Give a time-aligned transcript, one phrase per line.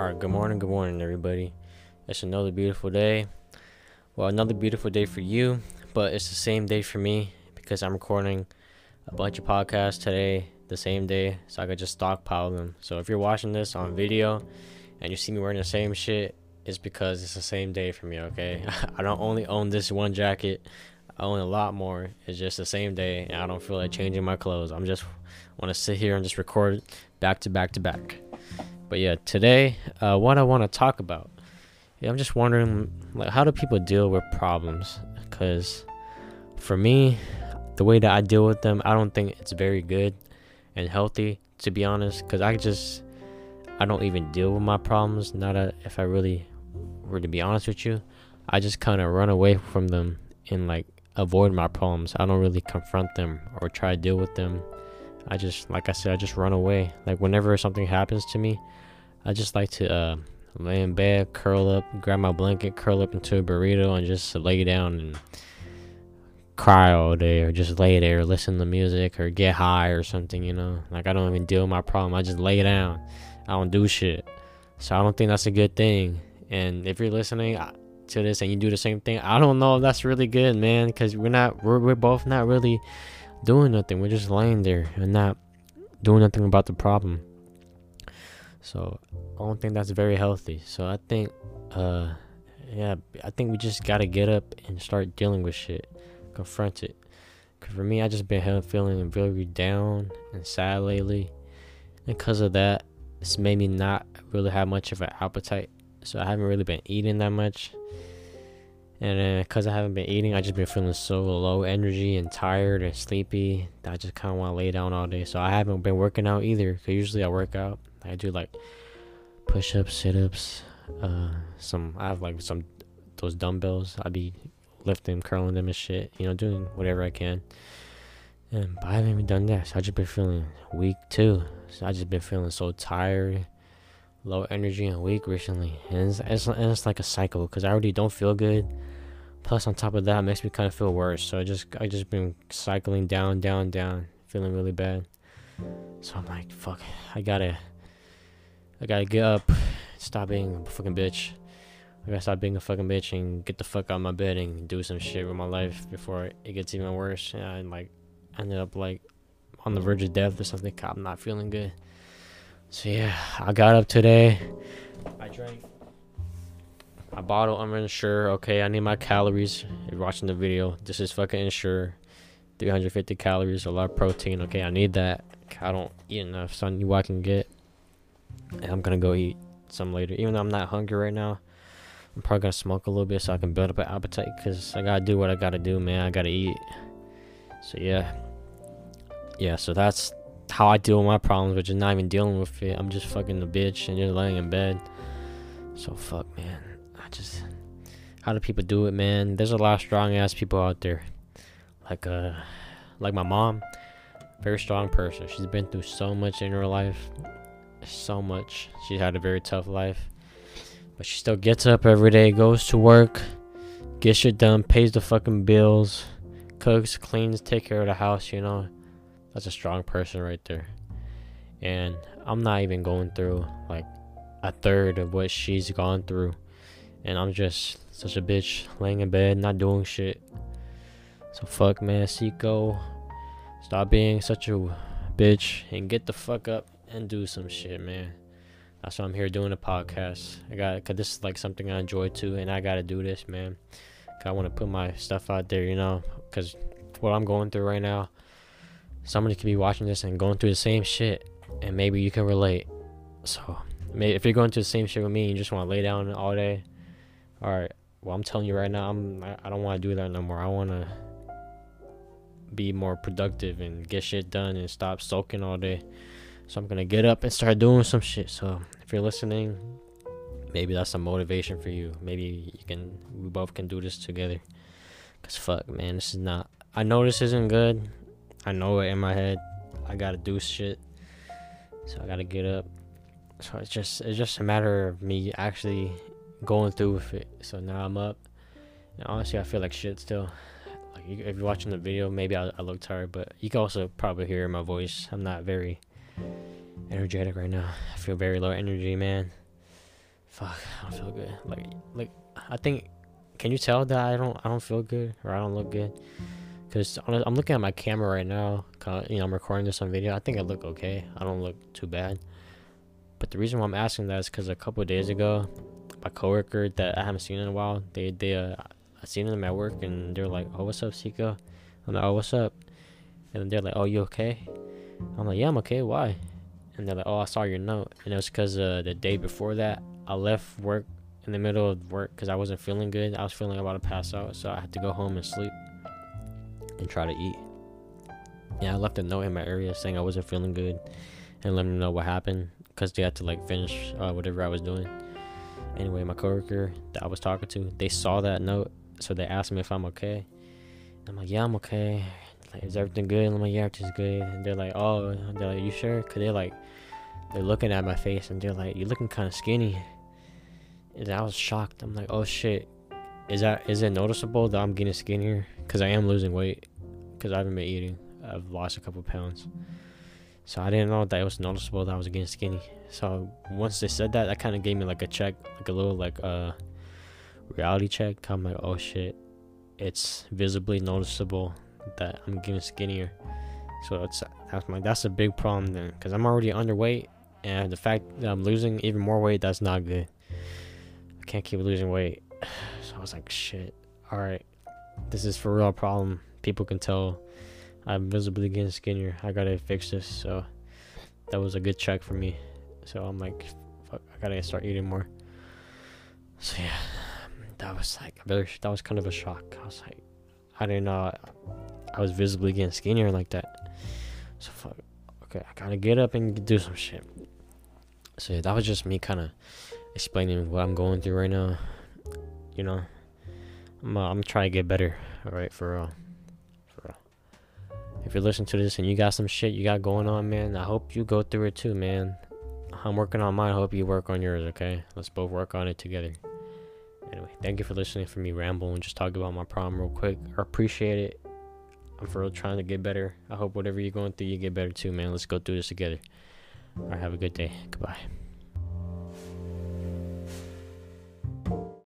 [0.00, 1.52] All right, good morning, good morning, everybody.
[2.08, 3.26] It's another beautiful day.
[4.16, 5.60] Well, another beautiful day for you,
[5.92, 8.46] but it's the same day for me because I'm recording
[9.08, 12.76] a bunch of podcasts today, the same day, so I could just stockpile them.
[12.80, 14.42] So if you're watching this on video
[15.02, 18.06] and you see me wearing the same shit, it's because it's the same day for
[18.06, 18.64] me, okay?
[18.96, 20.66] I don't only own this one jacket,
[21.18, 22.08] I own a lot more.
[22.26, 24.72] It's just the same day, and I don't feel like changing my clothes.
[24.72, 25.04] I'm just
[25.58, 26.80] want to sit here and just record
[27.20, 28.16] back to back to back.
[28.90, 31.30] But yeah, today, uh, what I want to talk about,
[32.00, 34.98] yeah, I'm just wondering, like, how do people deal with problems?
[35.30, 35.84] Because
[36.56, 37.16] for me,
[37.76, 40.14] the way that I deal with them, I don't think it's very good
[40.74, 42.24] and healthy, to be honest.
[42.24, 43.04] Because I just,
[43.78, 45.34] I don't even deal with my problems.
[45.34, 46.46] Not a, if I really
[47.04, 48.02] were to be honest with you,
[48.48, 50.18] I just kind of run away from them
[50.50, 52.14] and like avoid my problems.
[52.16, 54.60] I don't really confront them or try to deal with them.
[55.28, 56.92] I just, like I said, I just run away.
[57.06, 58.60] Like whenever something happens to me,
[59.24, 60.16] I just like to uh,
[60.58, 64.34] lay in bed, curl up, grab my blanket, curl up into a burrito, and just
[64.34, 65.18] lay down and
[66.56, 70.42] cry all day, or just lay there, listen to music, or get high or something.
[70.42, 72.14] You know, like I don't even deal with my problem.
[72.14, 73.00] I just lay down.
[73.46, 74.26] I don't do shit.
[74.78, 76.20] So I don't think that's a good thing.
[76.50, 77.58] And if you're listening
[78.08, 80.56] to this and you do the same thing, I don't know if that's really good,
[80.56, 82.80] man, because we're not, we're, we're both not really
[83.44, 84.00] doing nothing.
[84.00, 85.36] We're just laying there and not
[86.02, 87.20] doing nothing about the problem.
[88.62, 88.98] So
[89.36, 90.62] I don't think that's very healthy.
[90.64, 91.30] So I think,
[91.72, 92.12] uh,
[92.72, 95.86] yeah, I think we just gotta get up and start dealing with shit,
[96.34, 96.96] confront it.
[97.60, 101.30] Cause for me, I just been feeling very down and sad lately,
[102.06, 102.84] and because of that,
[103.20, 105.68] it's made me not really have much of an appetite.
[106.02, 107.72] So I haven't really been eating that much.
[109.00, 112.82] And because I haven't been eating, I just been feeling so low energy and tired
[112.82, 115.24] and sleepy that I just kind of want to lay down all day.
[115.24, 116.74] So I haven't been working out either.
[116.74, 117.78] Cause usually I work out.
[118.04, 118.54] I do like
[119.46, 120.62] push ups, sit ups,
[121.00, 121.94] uh, some.
[121.96, 122.64] I have like some
[123.16, 123.96] those dumbbells.
[124.02, 124.34] I be
[124.84, 126.12] lifting, curling them and shit.
[126.18, 127.40] You know, doing whatever I can.
[128.52, 129.68] And but I haven't even done that.
[129.68, 130.44] So I just been feeling
[130.74, 131.42] weak too.
[131.68, 133.46] So I just been feeling so tired,
[134.24, 135.78] low energy and weak recently.
[135.88, 138.66] And it's, it's, and it's like a cycle because I already don't feel good.
[139.42, 141.22] Plus, on top of that, makes me kind of feel worse.
[141.22, 145.06] So I just I just been cycling down, down, down, feeling really bad.
[146.00, 146.80] So I'm like, fuck,
[147.14, 147.58] I gotta
[148.80, 149.50] I gotta get up,
[149.98, 151.32] stop being a fucking bitch.
[152.06, 154.36] I gotta stop being a fucking bitch and get the fuck out of my bed
[154.36, 157.34] and do some shit with my life before it gets even worse.
[157.34, 157.90] And I like
[158.38, 159.02] ended up like
[159.66, 160.72] on the verge of death or something.
[160.82, 161.72] I'm not feeling good.
[162.70, 164.38] So yeah, I got up today.
[165.18, 165.62] I drank
[167.12, 168.30] a bottle of Ensure.
[168.32, 169.64] Okay, I need my calories.
[169.86, 171.94] If you're watching the video, this is fucking Ensure.
[172.58, 174.42] 350 calories, a lot of protein.
[174.42, 175.24] Okay, I need that.
[175.60, 177.50] I don't eat enough, so I need what I can get.
[178.52, 179.36] And I'm gonna go eat
[179.68, 180.14] some later.
[180.14, 181.38] Even though I'm not hungry right now,
[182.14, 184.28] I'm probably gonna smoke a little bit so I can build up an appetite.
[184.44, 186.06] Cause I gotta do what I gotta do, man.
[186.06, 186.56] I gotta eat.
[187.62, 188.12] So yeah,
[189.38, 189.56] yeah.
[189.56, 190.12] So that's
[190.50, 192.78] how I deal with my problems, which is not even dealing with it.
[192.78, 194.80] I'm just fucking a bitch and just laying in bed.
[195.74, 196.58] So fuck, man.
[197.04, 197.42] I just
[198.22, 199.36] how do people do it, man?
[199.36, 201.02] There's a lot of strong ass people out there,
[201.88, 202.32] like uh,
[202.98, 203.62] like my mom.
[204.42, 205.26] Very strong person.
[205.28, 207.10] She's been through so much in her life
[207.84, 208.70] so much.
[208.88, 210.08] She had a very tough life.
[210.96, 213.22] But she still gets up every day, goes to work,
[214.00, 216.04] gets shit done, pays the fucking bills,
[216.58, 218.68] cooks, cleans, take care of the house, you know.
[219.32, 220.66] That's a strong person right there.
[221.62, 221.96] And
[222.26, 223.86] I'm not even going through like
[224.42, 226.32] a third of what she's gone through.
[227.04, 230.20] And I'm just such a bitch laying in bed, not doing shit.
[231.32, 232.78] So fuck man, Seiko.
[233.62, 234.76] Stop being such a
[235.16, 238.12] bitch and get the fuck up and do some shit, man.
[238.82, 240.36] That's why I'm here doing a podcast.
[240.50, 243.28] I got, cause this is like something I enjoy too, and I gotta do this,
[243.28, 243.56] man.
[244.24, 246.02] I want to put my stuff out there, you know.
[246.30, 246.56] Cause
[247.00, 248.10] what I'm going through right now,
[249.04, 251.28] somebody could be watching this and going through the same shit,
[251.62, 252.66] and maybe you can relate.
[253.24, 253.58] So,
[253.94, 255.82] if you're going through the same shit with me, and you just want to lay
[255.82, 256.64] down all day.
[257.42, 257.72] All right.
[258.02, 260.38] Well, I'm telling you right now, I'm I don't want to do that no more.
[260.38, 260.88] I want to
[262.54, 265.82] be more productive and get shit done and stop soaking all day.
[266.46, 268.28] So I'm gonna get up and start doing some shit.
[268.28, 269.56] So if you're listening,
[270.52, 271.92] maybe that's some motivation for you.
[272.02, 274.40] Maybe you can we both can do this together.
[275.22, 277.88] Cause fuck man, this is not I know this isn't good.
[278.44, 279.38] I know it in my head.
[279.86, 280.80] I gotta do shit.
[281.86, 282.66] So I gotta get up.
[283.38, 285.92] So it's just it's just a matter of me actually
[286.44, 287.28] going through with it.
[287.42, 288.18] So now I'm up.
[288.96, 290.30] And honestly I feel like shit still.
[290.94, 293.88] Like if you're watching the video, maybe I, I look tired, but you can also
[293.96, 295.08] probably hear my voice.
[295.12, 295.80] I'm not very
[296.90, 297.68] energetic right now.
[297.94, 299.30] I feel very low energy, man.
[300.28, 301.34] fuck, I don't feel good.
[301.44, 302.10] Like, like
[302.48, 302.88] I think,
[303.38, 305.92] can you tell that I don't, I don't feel good or I don't look good?
[306.70, 308.64] Cause I'm looking at my camera right now.
[309.08, 310.14] You know, I'm recording this on video.
[310.14, 311.04] I think I look okay.
[311.16, 312.20] I don't look too bad.
[313.18, 315.48] But the reason why I'm asking that is because a couple days ago,
[316.02, 318.56] my coworker that I haven't seen in a while, they they uh,
[319.02, 321.36] I seen them at work and they're like, "Oh, what's up, Sika?"
[321.86, 322.52] I'm like, "Oh, what's up?"
[323.34, 324.46] And they're like, "Oh, you okay?"
[325.18, 325.82] I'm like, "Yeah, I'm okay.
[325.82, 326.16] Why?"
[326.76, 329.16] And they're like, "Oh, I saw your note." And it was because uh, the day
[329.16, 330.86] before that, I left work
[331.26, 333.14] in the middle of work because I wasn't feeling good.
[333.14, 335.52] I was feeling about to pass out, so I had to go home and sleep
[336.78, 337.36] and try to eat.
[338.60, 340.78] Yeah, I left a note in my area saying I wasn't feeling good
[341.42, 344.48] and let them know what happened because they had to like finish uh, whatever I
[344.48, 344.88] was doing.
[345.76, 348.70] Anyway, my coworker that I was talking to, they saw that note,
[349.00, 350.26] so they asked me if I'm okay.
[351.08, 352.04] I'm like, yeah, I'm okay.
[352.52, 353.26] Like, is everything good?
[353.26, 354.22] I'm like, yeah, everything's good.
[354.22, 356.02] And they're like, oh, they're like, you sure?
[356.02, 356.52] Cause they're like,
[357.32, 359.80] they're looking at my face and they're like, you're looking kind of skinny.
[360.96, 361.82] And I was shocked.
[361.82, 362.68] I'm like, oh shit,
[363.28, 365.46] is that is it noticeable that I'm getting skinnier?
[365.68, 366.66] Cause I am losing weight.
[367.20, 367.98] Cause I haven't been eating.
[368.24, 369.46] I've lost a couple pounds.
[370.50, 372.60] So I didn't know that it was noticeable that I was getting skinny.
[372.88, 375.72] So once they said that, that kind of gave me like a check, like a
[375.72, 376.50] little like uh
[377.56, 378.28] reality check.
[378.28, 379.14] I'm like, oh shit,
[379.78, 381.54] it's visibly noticeable
[381.98, 383.12] that I'm getting skinnier.
[383.88, 387.06] So it's that's my that's a big problem then, because I'm already underweight,
[387.44, 390.08] and the fact that I'm losing even more weight, that's not good.
[390.32, 392.24] I can't keep losing weight.
[392.82, 393.72] So I was like, shit.
[394.10, 394.44] All right,
[395.10, 396.20] this is for real problem.
[396.42, 397.20] People can tell
[397.90, 399.16] I'm visibly getting skinnier.
[399.24, 400.06] I gotta fix this.
[400.06, 400.44] So
[401.32, 402.36] that was a good check for me.
[402.84, 403.46] So I'm like,
[403.90, 405.08] fuck, I gotta start eating more.
[406.38, 406.76] So yeah,
[407.58, 409.42] that was like a very, that was kind of a shock.
[409.60, 409.98] I was like,
[410.60, 411.12] I didn't know
[411.92, 413.76] I was visibly getting skinnier like that.
[414.38, 414.76] So fuck,
[415.24, 417.04] okay, I gotta get up and do some shit.
[418.18, 419.30] So yeah, that was just me kind of
[419.96, 421.58] explaining what I'm going through right now.
[422.54, 422.82] You know,
[423.82, 424.96] I'm uh, I'm trying to get better.
[425.26, 425.90] All right, for real
[428.10, 430.56] if you're listening to this and you got some shit you got going on, man,
[430.56, 432.16] I hope you go through it too, man.
[432.82, 433.52] I'm working on mine.
[433.52, 434.82] I hope you work on yours, okay?
[434.96, 436.12] Let's both work on it together.
[437.12, 439.90] Anyway, thank you for listening for me ramble and just talk about my problem real
[439.90, 440.18] quick.
[440.36, 441.20] I appreciate it.
[442.00, 443.14] I'm for real trying to get better.
[443.30, 445.12] I hope whatever you're going through, you get better too, man.
[445.12, 446.00] Let's go through this together.
[446.80, 447.52] All right, have a good day.
[447.70, 447.96] Goodbye.